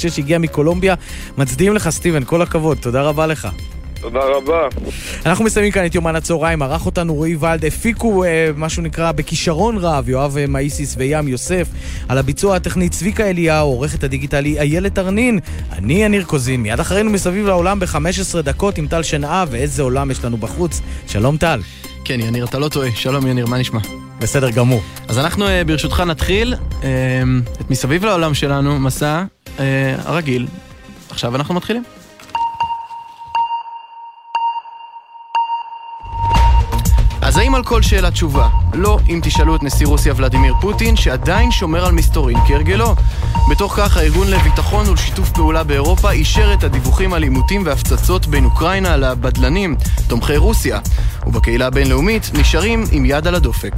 [0.00, 0.94] חושב שהגיע מקולומביה.
[1.38, 3.48] מצדיעים לך, סטיבן, כל הכבוד, תודה רבה לך.
[4.00, 4.68] תודה רבה.
[5.26, 9.78] אנחנו מסיימים כאן את יומן הצהריים, ערך אותנו רועי ולד, הפיקו אה, מה שנקרא בכישרון
[9.78, 11.68] רב, יואב אה, מאיסיס וים יוסף,
[12.08, 15.38] על הביצוע הטכני צביקה אליהו, עורכת הדיגיטלי איילת ארנין,
[15.72, 20.24] אני יניר קוזין, מיד אחרינו מסביב לעולם ב-15 דקות עם טל שנאה, ואיזה עולם יש
[20.24, 20.80] לנו בחוץ.
[21.06, 21.60] שלום טל.
[22.04, 22.88] כן, יניר, אתה לא טועה.
[22.94, 23.80] שלום יניר, מה נשמע?
[24.20, 24.82] בסדר גמור.
[25.08, 26.88] אז אנחנו אה, ברשותך נתחיל אה,
[27.60, 29.24] את מסביב לעולם שלנו, מסע
[29.60, 30.46] אה, הרגיל.
[31.10, 31.82] עכשיו אנחנו מתחילים.
[37.22, 38.48] אז האם על כל שאלה תשובה?
[38.74, 42.94] לא, אם תשאלו את נשיא רוסיה ולדימיר פוטין, שעדיין שומר על מסתורין כהרגלו.
[43.50, 48.96] בתוך כך, הארגון לביטחון ולשיתוף פעולה באירופה אישר את הדיווחים על עימותים והפצצות בין אוקראינה
[48.96, 49.76] לבדלנים,
[50.08, 50.78] תומכי רוסיה.
[51.26, 53.74] ובקהילה הבינלאומית נשארים עם יד על הדופק.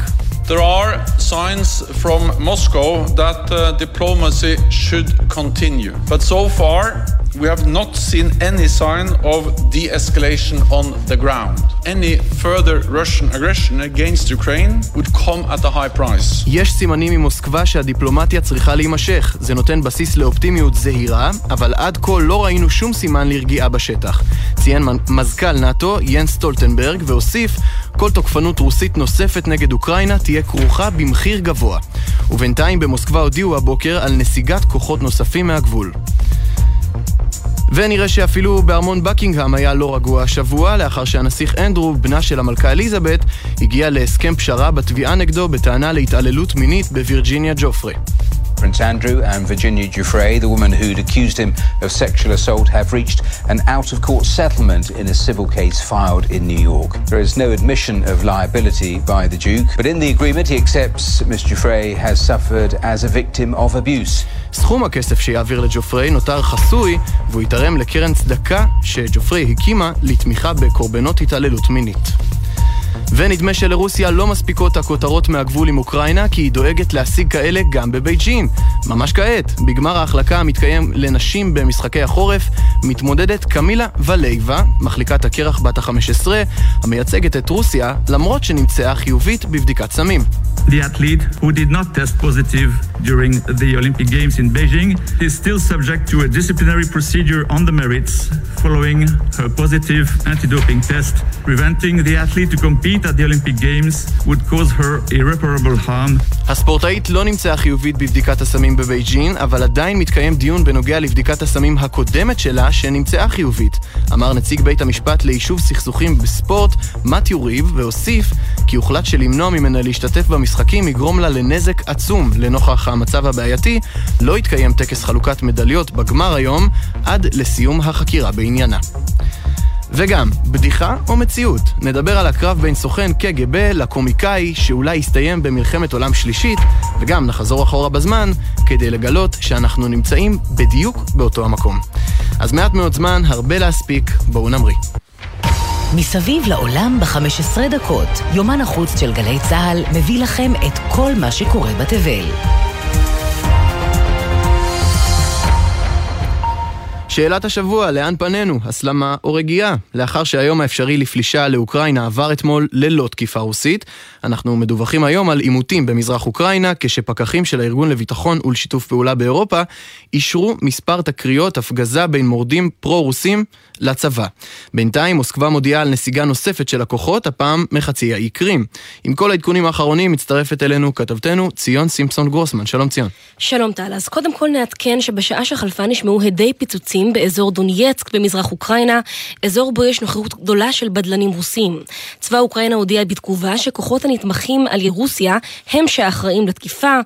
[0.49, 5.95] There are signs from Moscow that uh, diplomacy should continue.
[6.09, 7.07] But so far,
[7.41, 11.59] we have not seen any sign of de escalation on the ground.
[11.87, 16.45] Any further Russian aggression against Ukraine would come at a high price.
[16.47, 19.37] יש סימנים ממוסקבה שהדיפלומטיה צריכה להימשך.
[19.41, 24.23] זה נותן בסיס לאופטימיות זהירה, אבל עד כה לא ראינו שום סימן לרגיעה בשטח.
[24.55, 27.57] ציין מזכ"ל נאט"ו, יאנס סטולטנברג, והוסיף,
[27.97, 31.79] כל תוקפנות רוסית נוספת נגד אוקראינה תהיה כרוכה במחיר גבוה.
[32.31, 35.93] ובינתיים במוסקבה הודיעו הבוקר על נסיגת כוחות נוספים מהגבול.
[37.75, 43.25] ונראה שאפילו בארמון בקינגהם היה לא רגוע השבוע, לאחר שהנסיך אנדרו, בנה של המלכה אליזבת,
[43.61, 47.95] הגיע להסכם פשרה בתביעה נגדו בטענה להתעללות מינית בווירג'יניה ג'ופרי.
[48.63, 53.21] Prince Andrew and Virginia Giuffre, the woman who'd accused him of sexual assault, have reached
[53.49, 56.93] an out of court settlement in a civil case filed in New York.
[57.07, 61.27] There is no admission of liability by the Duke, but in the agreement he accepts
[61.27, 64.25] Miss Giuffre has suffered as a victim of abuse.
[64.53, 66.99] סכום הכסף שיעביר לג'ופרי נותר חסוי,
[67.31, 72.32] והוא יתרם לקרן צדקה שג'ופרי הקימה לתמיכה בקורבנות התעללות מינית.
[73.17, 78.49] ונדמה שלרוסיה לא מספיקות הכותרות מהגבול עם אוקראינה, כי היא דואגת להשיג כאלה גם בבייג'ין.
[78.87, 82.49] ממש כעת, בגמר ההחלקה המתקיים לנשים במשחקי החורף,
[82.85, 86.27] מתמודדת קמילה ולייבה, מחליקת הקרח בת ה-15,
[86.83, 90.25] המייצגת את רוסיה, למרות שנמצאה חיובית בבדיקת סמים.
[90.67, 93.33] The athlete who did not test positive during
[93.63, 94.91] the Olympic Games in Beijing
[95.27, 98.15] is still subject to a disciplinary procedure on the merits
[98.63, 98.99] following
[99.39, 101.15] her positive anti-doping test.
[101.49, 103.97] Preventing the athlete to compete at the Olympic Games
[104.29, 106.19] would cause her irreparable harm.
[106.49, 112.39] הספורטאית לא נמצאה חיובית בבדיקת הסמים בבייג'ין, אבל עדיין מתקיים דיון בנוגע לבדיקת הסמים הקודמת
[112.39, 113.79] שלה, שנמצאה חיובית.
[114.13, 116.75] אמר נציג בית המשפט ליישוב סכסוכים בספורט,
[117.05, 118.33] מתיו ריב, והוסיף
[118.67, 122.31] כי הוחלט שלמנוע ממנה להשתתף במשחקים יגרום לה לנזק עצום.
[122.37, 123.81] לנוכח המצב הבעייתי,
[124.21, 126.69] לא יתקיים טקס חלוקת מדליות בגמר היום,
[127.05, 128.79] עד לסיום החקירה בעניינה.
[129.95, 131.61] וגם, בדיחה או מציאות?
[131.83, 136.59] נדבר על הקרב בין סוכן קג"ב לקומיקאי שאולי יסתיים במלחמת עולם שלישית,
[137.01, 138.31] וגם נחזור אחורה בזמן
[138.67, 141.81] כדי לגלות שאנחנו נמצאים בדיוק באותו המקום.
[142.41, 144.77] אז מעט מאוד זמן, הרבה להספיק, בואו נמריא.
[145.95, 151.73] מסביב לעולם ב-15 דקות, יומן החוץ של גלי צה"ל מביא לכם את כל מה שקורה
[151.73, 152.62] בתבל.
[157.15, 158.59] שאלת השבוע, לאן פנינו?
[158.65, 159.75] הסלמה או רגיעה?
[159.95, 163.85] לאחר שהיום האפשרי לפלישה לאוקראינה עבר אתמול ללא תקיפה רוסית,
[164.25, 169.63] אנחנו מדווחים היום על עימותים במזרח אוקראינה, כשפקחים של הארגון לביטחון ולשיתוף פעולה באירופה
[170.13, 173.45] אישרו מספר תקריות הפגזה בין מורדים פרו-רוסים
[173.81, 174.27] לצבא.
[174.75, 178.67] בינתיים מוסקבה מודיעה על נסיגה נוספת של הכוחות, הפעם מחצי האי קרים.
[179.05, 182.67] עם כל העדכונים האחרונים מצטרפת אלינו כתבתנו ציון סימפסון גרוסמן.
[182.67, 183.09] שלום ציון.
[183.39, 189.01] שלום טל, אז קודם כל נעדכן שבשעה שחלפה נשמעו הדי פיצוצים באזור דונייצק במזרח אוקראינה,
[189.45, 191.83] אזור בו יש נוכחות גדולה של בדלנים רוסים.
[192.21, 195.37] צבא אוקראינה הודיע בתגובה שכוחות הנתמכים על רוסיה
[195.73, 196.99] הם שאחראים לתקיפה,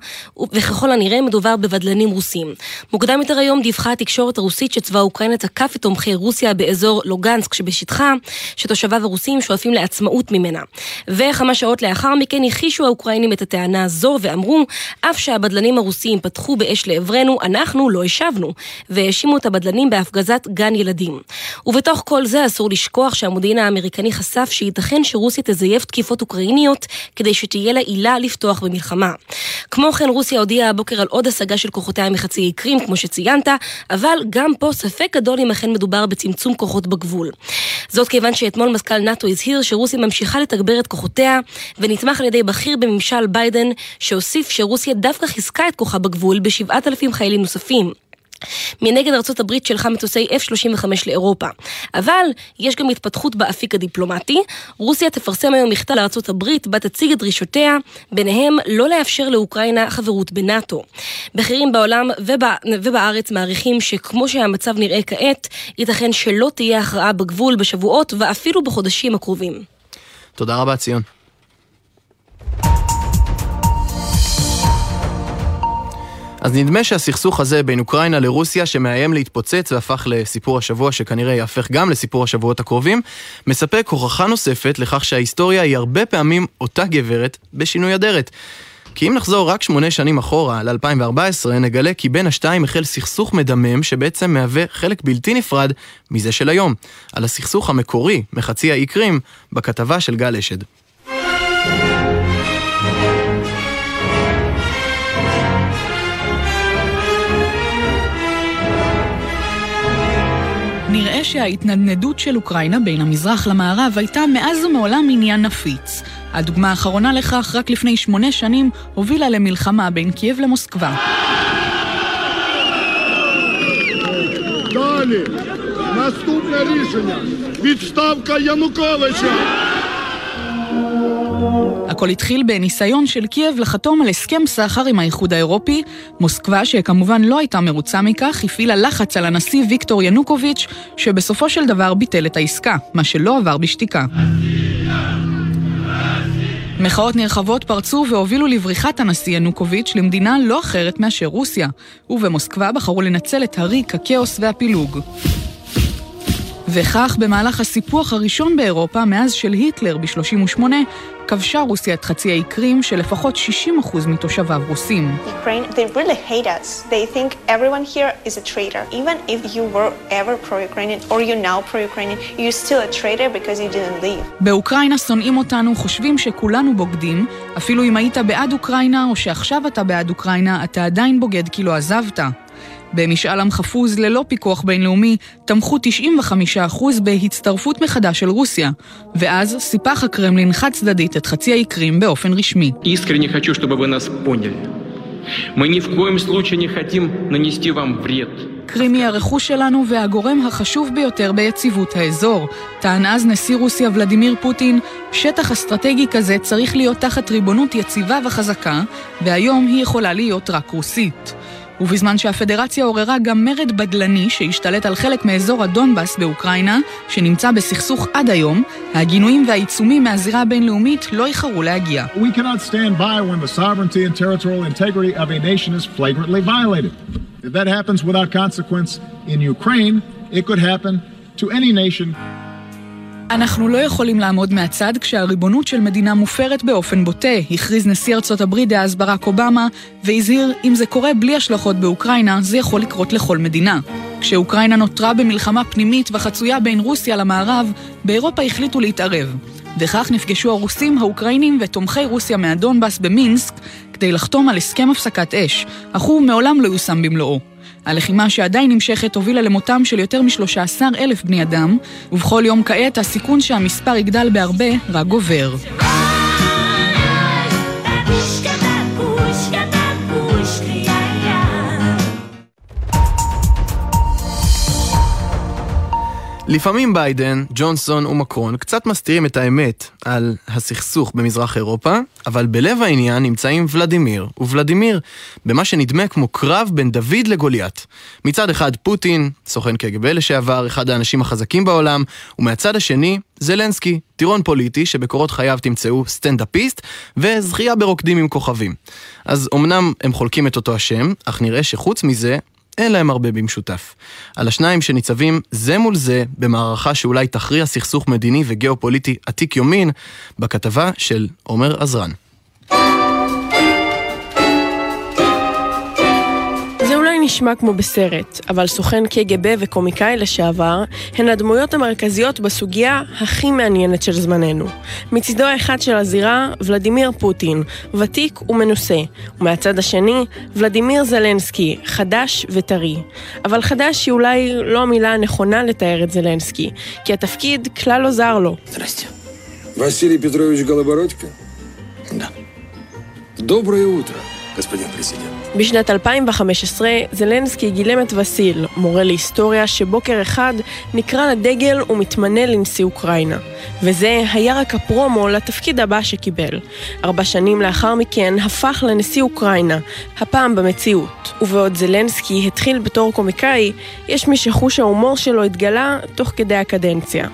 [0.51, 2.53] וככל הנראה מדובר בבדלנים רוסים.
[2.93, 8.13] מוקדם יותר היום דיווחה התקשורת הרוסית שצבא אוקראינה תקף את תומכי רוסיה באזור לוגנסק שבשטחה,
[8.55, 10.61] שתושביו הרוסים שואפים לעצמאות ממנה.
[11.07, 14.65] וכמה שעות לאחר מכן הכחישו האוקראינים את הטענה הזו ואמרו,
[15.01, 18.53] אף שהבדלנים הרוסים פתחו באש לעברנו, אנחנו לא השבנו,
[18.89, 21.19] והאשימו את הבדלנים בהפגזת גן ילדים.
[21.65, 26.85] ובתוך כל זה אסור לשכוח שהמודיעין האמריקני חשף שייתכן שרוסיה תזייף תקיפות אוקראיניות
[27.15, 29.11] כדי שתהיה לה עילה לפתוח במלחמה.
[29.71, 33.47] כמו כן רוסיה הודיעה הבוקר על עוד השגה של כוחותיה מחצי האי קרים, כמו שציינת,
[33.89, 37.31] אבל גם פה ספק גדול אם אכן מדובר בצמצום כוחות בגבול.
[37.89, 41.39] זאת כיוון שאתמול מזכ"ל נאט"ו הזהיר שרוסיה ממשיכה לתגבר את כוחותיה,
[41.79, 43.67] ונתמך על ידי בכיר בממשל ביידן,
[43.99, 48.06] שהוסיף שרוסיה דווקא חיזקה את כוחה בגבול בשבעת אלפים חיילים נוספים.
[48.81, 51.47] מנגד ארצות הברית שלחה מטוסי F-35 לאירופה.
[51.93, 52.25] אבל
[52.59, 54.41] יש גם התפתחות באפיק הדיפלומטי.
[54.77, 57.77] רוסיה תפרסם היום מכתב לארצות הברית בה תציג את דרישותיה,
[58.11, 60.83] ביניהם לא לאפשר לאוקראינה חברות בנאט"ו.
[61.35, 65.47] בכירים בעולם ובא, ובארץ מעריכים שכמו שהמצב נראה כעת,
[65.77, 69.63] ייתכן שלא תהיה הכרעה בגבול בשבועות ואפילו בחודשים הקרובים.
[70.35, 71.01] תודה רבה, ציון.
[76.47, 81.89] אז נדמה שהסכסוך הזה בין אוקראינה לרוסיה, שמאיים להתפוצץ והפך לסיפור השבוע, שכנראה יהפך גם
[81.89, 83.01] לסיפור השבועות הקרובים,
[83.47, 88.31] מספק הוכחה נוספת לכך שההיסטוריה היא הרבה פעמים אותה גברת בשינוי אדרת.
[88.95, 93.83] כי אם נחזור רק שמונה שנים אחורה, ל-2014, נגלה כי בין השתיים החל סכסוך מדמם
[93.83, 95.71] שבעצם מהווה חלק בלתי נפרד
[96.11, 96.73] מזה של היום.
[97.13, 99.19] על הסכסוך המקורי מחצי האי קרים,
[99.53, 100.57] בכתבה של גל אשד.
[111.26, 116.02] שההתנדנדות של אוקראינה בין המזרח למערב הייתה מאז ומעולם עניין נפיץ.
[116.32, 120.94] הדוגמה האחרונה לכך, רק לפני שמונה שנים, הובילה למלחמה בין קייב למוסקבה.
[124.74, 125.24] Далі.
[125.96, 127.16] Наступне рішення.
[127.62, 129.65] Відставка Януковича.
[131.87, 135.83] הכל התחיל בניסיון של קייב לחתום על הסכם סחר עם האיחוד האירופי.
[136.19, 140.67] מוסקבה, שכמובן לא הייתה מרוצה מכך, הפעילה לחץ על הנשיא ויקטור ינוקוביץ',
[140.97, 144.05] שבסופו של דבר ביטל את העסקה, מה שלא עבר בשתיקה.
[146.79, 151.67] מחאות נרחבות פרצו והובילו לבריחת הנשיא ינוקוביץ' למדינה לא אחרת מאשר רוסיה,
[152.09, 154.99] ובמוסקבה בחרו לנצל את הריק, הכאוס והפילוג.
[156.69, 160.61] וכך, במהלך הסיפוח הראשון באירופה מאז של היטלר ב-38,
[161.27, 165.17] כבשה רוסיה את חצי האי קרים, שלפחות 60% מתושביו רוסים.
[165.25, 166.83] Ukraine, they really hate us.
[166.89, 168.93] They think everyone here is a traitor.
[168.93, 173.59] Even if you were ever pro-Ukrainian or you're now pro-Ukrainian, you're still a traitor because
[173.59, 174.23] you didn't leave.
[174.39, 177.25] באוקראינה שונאים אותנו, חושבים שכולנו בוגדים.
[177.57, 181.75] אפילו אם היית בעד אוקראינה, או שעכשיו אתה בעד אוקראינה, אתה עדיין בוגד כי לא
[181.75, 182.19] עזבת.
[182.92, 188.70] במשאל עם חפוז ללא פיקוח בינלאומי, תמכו 95% בהצטרפות מחדש של רוסיה,
[189.14, 192.72] ואז סיפח הקרמלין חד צדדית את חצי האי קרים באופן רשמי.
[192.84, 194.56] Искренне хочу, чтобы вы нас поняли.
[195.56, 198.28] Мы ни в коем случае не хотим нанести вам вред.
[198.66, 202.48] קרים היא הרכוש שלנו והגורם החשוב ביותר ביציבות האזור.
[202.80, 204.80] טען אז נשיא רוסיה ולדימיר פוטין,
[205.12, 208.82] שטח אסטרטגי כזה צריך להיות תחת ריבונות יציבה וחזקה,
[209.20, 211.34] והיום היא יכולה להיות רק רוסית.
[211.81, 216.79] ובזמן שהפדרציה עוררה גם מרד בדלני שהשתלט על חלק מאזור הדונבאס באוקראינה,
[217.09, 218.63] שנמצא בסכסוך עד היום,
[218.93, 222.05] הגינויים והעיצומים מהזירה הבינלאומית לא איחרו להגיע.
[229.41, 229.99] Ukraine,
[231.37, 232.36] to any nation.
[233.31, 238.69] אנחנו לא יכולים לעמוד מהצד כשהריבונות של מדינה מופרת באופן בוטה, הכריז נשיא ארצות הברית
[238.69, 239.67] דאז ברק אובמה,
[240.03, 243.79] והזהיר, אם זה קורה בלי השלכות באוקראינה, זה יכול לקרות לכל מדינה.
[244.21, 247.71] כשאוקראינה נותרה במלחמה פנימית וחצויה בין רוסיה למערב,
[248.05, 249.35] באירופה החליטו להתערב.
[249.79, 253.53] וכך נפגשו הרוסים, האוקראינים ותומכי רוסיה מהדונבאס במינסק
[253.97, 257.39] כדי לחתום על הסכם הפסקת אש, אך הוא מעולם לא יושם במלואו.
[257.85, 261.77] הלחימה שעדיין נמשכת הובילה למותם של יותר מ-13 אלף בני אדם,
[262.11, 265.55] ובכל יום כעת הסיכון שהמספר יגדל בהרבה רק גובר.
[276.49, 283.23] לפעמים ביידן, ג'ונסון ומקרון קצת מסתירים את האמת על הסכסוך במזרח אירופה, אבל בלב העניין
[283.23, 284.99] נמצאים ולדימיר וולדימיר,
[285.45, 287.87] במה שנדמה כמו קרב בין דוד לגוליית.
[288.25, 292.03] מצד אחד פוטין, סוכן קג"ב לשעבר, אחד האנשים החזקים בעולם,
[292.39, 296.81] ומהצד השני, זלנסקי, טירון פוליטי שבקורות חייו תמצאו סטנדאפיסט,
[297.17, 298.73] וזכייה ברוקדים עם כוכבים.
[299.25, 302.37] אז אמנם הם חולקים את אותו השם, אך נראה שחוץ מזה,
[302.77, 303.95] אין להם הרבה במשותף.
[304.35, 309.91] על השניים שניצבים זה מול זה במערכה שאולי תכריע סכסוך מדיני וגיאופוליטי עתיק יומין,
[310.39, 312.11] בכתבה של עומר עזרן.
[317.26, 320.84] נשמע כמו בסרט, אבל סוכן קג"ב וקומיקאי לשעבר
[321.14, 324.66] הן הדמויות המרכזיות בסוגיה הכי מעניינת של זמננו.
[325.12, 327.62] מצידו האחד של הזירה, ולדימיר פוטין,
[327.94, 328.98] ותיק ומנוסה,
[329.40, 330.24] ומהצד השני,
[330.56, 332.96] ולדימיר זלנסקי, חדש וטרי.
[333.44, 336.70] אבל חדש היא אולי לא המילה הנכונה לתאר את זלנסקי,
[337.04, 338.56] כי התפקיד כלל לא זר לו.
[339.76, 341.26] Василий Петрович Голобородько?
[342.12, 342.28] Да.
[343.38, 344.35] Доброе утро.
[345.57, 350.53] בשנת 2015 זלנסקי גילם את וסיל, מורה להיסטוריה שבוקר אחד
[350.93, 353.37] נקרא לדגל ומתמנה לנשיא אוקראינה.
[353.83, 356.59] וזה היה רק הפרומו לתפקיד הבא שקיבל.
[357.03, 359.77] ארבע שנים לאחר מכן הפך לנשיא אוקראינה,
[360.19, 361.33] הפעם במציאות.
[361.41, 363.71] ובעוד זלנסקי התחיל בתור קומיקאי,
[364.07, 367.27] יש מי שחוש ההומור שלו התגלה תוך כדי הקדנציה.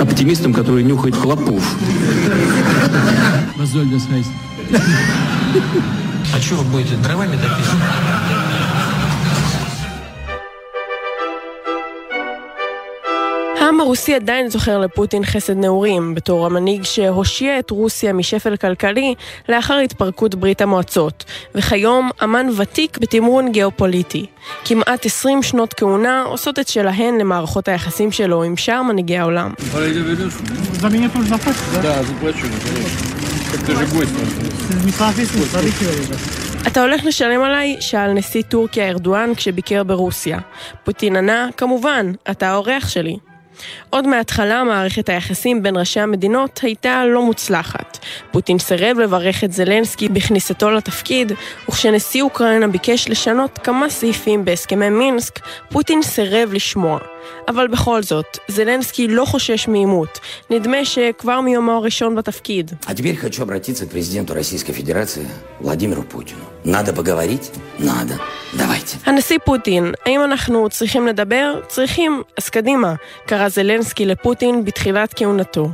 [0.00, 1.62] оптимистом, который нюхает клопов.
[3.56, 4.32] Was soll das heißen?
[6.34, 8.43] А что вы будете дровами дописывать?
[13.64, 19.14] העם הרוסי עדיין זוכר לפוטין חסד נעורים, בתור המנהיג שהושיע את רוסיה משפל כלכלי
[19.48, 24.26] לאחר התפרקות ברית המועצות, וכיום אמן ותיק בתמרון גיאופוליטי.
[24.64, 29.54] כמעט 20 שנות כהונה עושות את שלהן למערכות היחסים שלו עם שאר מנהיגי העולם.
[36.66, 37.76] אתה הולך לשלם עליי?
[37.80, 40.38] שאל נשיא טורקיה ארדואן כשביקר ברוסיה.
[40.84, 43.16] פוטין ענה, כמובן, אתה האורח שלי.
[43.90, 47.98] עוד מההתחלה מערכת היחסים בין ראשי המדינות הייתה לא מוצלחת.
[48.32, 51.32] פוטין סירב לברך את זלנסקי בכניסתו לתפקיד,
[51.68, 57.13] וכשנשיא אוקראינה ביקש לשנות כמה סעיפים בהסכמי מינסק, פוטין סירב לשמוע.
[57.47, 60.19] אבל בכל זאת, זלנסקי לא חושש מעימות.
[60.49, 62.71] נדמה שכבר מיומו הראשון בתפקיד.
[62.87, 65.27] А теперь хочу обратиться к президенту Российской Федерации
[65.59, 66.45] Владимиру Путину.
[66.65, 67.51] Надо поговорить?
[67.79, 68.15] Надо.
[68.57, 68.97] Давайте.
[69.05, 71.59] הנשיא פוטין, האם אנחנו צריכים לדבר?
[71.67, 72.93] צריכים, אז קדימה,
[73.25, 75.69] קרא זלנסקי לפוטין בתחילת כהונתו.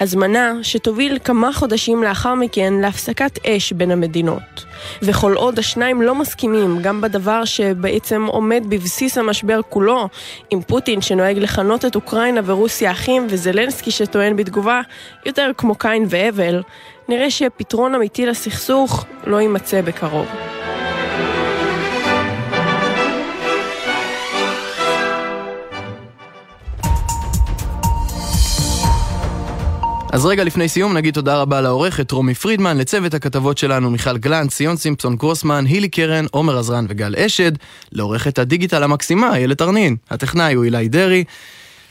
[0.00, 4.64] הזמנה שתוביל כמה חודשים לאחר מכן להפסקת אש בין המדינות.
[5.01, 10.07] וכל עוד השניים לא מסכימים גם בדבר שבעצם עומד בבסיס המשבר כולו,
[10.49, 14.81] עם פוטין שנוהג לכנות את אוקראינה ורוסיה אחים וזלנסקי שטוען בתגובה
[15.25, 16.61] יותר כמו קין והבל,
[17.09, 20.58] נראה שפתרון אמיתי לסכסוך לא יימצא בקרוב.
[30.11, 34.51] אז רגע לפני סיום נגיד תודה רבה לעורכת רומי פרידמן, לצוות הכתבות שלנו מיכל גלנט,
[34.51, 37.51] ציון סימפסון קרוסמן, הילי קרן, עומר עזרן וגל אשד,
[37.91, 41.23] לעורכת הדיגיטל המקסימה איילת ארנין, הטכנאי הוא אילי דרעי,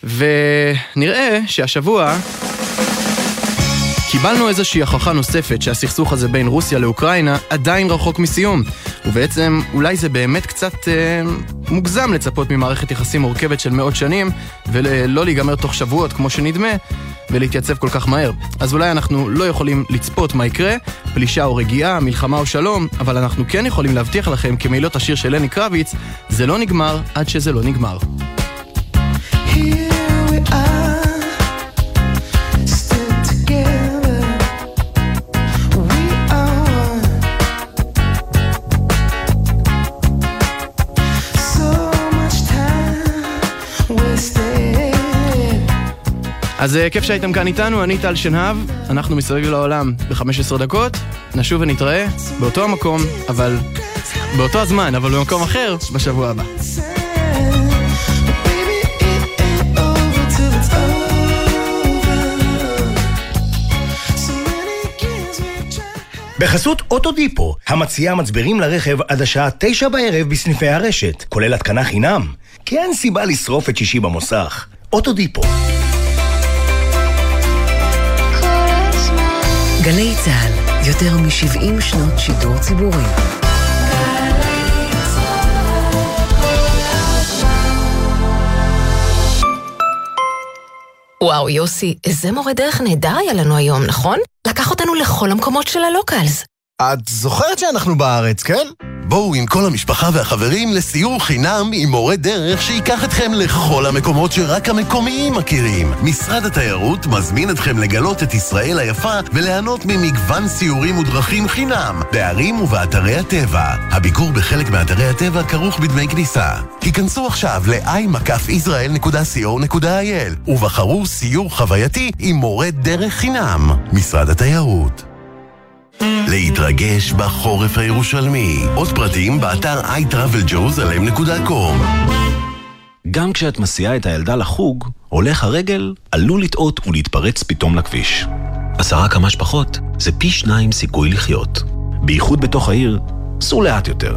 [0.04, 2.16] ונראה שהשבוע
[4.10, 8.62] קיבלנו איזושהי הוכחה נוספת שהסכסוך הזה בין רוסיה לאוקראינה עדיין רחוק מסיום.
[9.06, 11.22] ובעצם אולי זה באמת קצת אה,
[11.68, 14.30] מוגזם לצפות ממערכת יחסים מורכבת של מאות שנים
[14.72, 16.68] ולא להיגמר תוך שבועות כמו שנדמה
[17.30, 18.30] ולהתייצב כל כך מהר.
[18.60, 20.74] אז אולי אנחנו לא יכולים לצפות מה יקרה,
[21.14, 25.36] פלישה או רגיעה, מלחמה או שלום, אבל אנחנו כן יכולים להבטיח לכם כמילות השיר של
[25.36, 25.94] לני קרביץ,
[26.28, 27.98] זה לא נגמר עד שזה לא נגמר.
[29.32, 29.90] Here
[30.30, 30.97] we are,
[46.58, 48.56] אז אה, כיף שהייתם כאן איתנו, אני טל שנהב,
[48.90, 50.96] אנחנו מסביב לעולם ב-15 דקות,
[51.34, 52.06] נשוב ונתראה
[52.40, 53.56] באותו המקום, אבל...
[54.36, 56.42] באותו הזמן, אבל במקום אחר, בשבוע הבא.
[66.38, 72.32] בחסות אוטודיפו, המציעה מצברים לרכב עד השעה תשע בערב בסניפי הרשת, כולל התקנה חינם.
[72.64, 74.66] כי אין סיבה לשרוף את שישי במוסך.
[74.92, 75.42] אוטודיפו.
[79.92, 83.04] גלי צה"ל, יותר מ-70 שנות שידור ציבורי.
[91.22, 94.18] וואו, יוסי, איזה מורה דרך נהדר היה לנו היום, נכון?
[94.48, 96.44] לקח אותנו לכל המקומות של הלוקלס.
[96.82, 98.66] את זוכרת שאנחנו בארץ, כן?
[99.08, 104.68] בואו עם כל המשפחה והחברים לסיור חינם עם מורה דרך שייקח אתכם לכל המקומות שרק
[104.68, 105.92] המקומיים מכירים.
[106.02, 113.16] משרד התיירות מזמין אתכם לגלות את ישראל היפה וליהנות ממגוון סיורים ודרכים חינם בערים ובאתרי
[113.16, 113.74] הטבע.
[113.90, 116.48] הביקור בחלק מאתרי הטבע כרוך בדמי כניסה.
[116.80, 123.70] היכנסו עכשיו ל-i-israel.co.il ובחרו סיור חווייתי עם מורה דרך חינם.
[123.92, 125.07] משרד התיירות.
[126.30, 128.58] להתרגש בחורף הירושלמי.
[128.74, 131.52] עוד פרטים באתר iTravelJerusalem.com
[133.10, 138.26] גם כשאת מסיעה את הילדה לחוג, הולך הרגל עלול לטעות ולהתפרץ פתאום לכביש.
[138.78, 141.62] עשרה כמה שפחות זה פי שניים סיכוי לחיות.
[142.02, 142.98] בייחוד בתוך העיר,
[143.40, 144.16] סעו לאט יותר.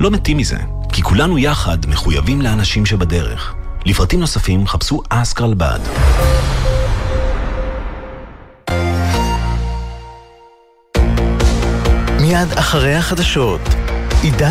[0.00, 0.58] לא מתים מזה,
[0.92, 3.54] כי כולנו יחד מחויבים לאנשים שבדרך.
[3.86, 5.80] לפרטים נוספים חפשו אסקרלבד.
[12.30, 13.60] מיד אחרי החדשות.
[14.22, 14.48] עידן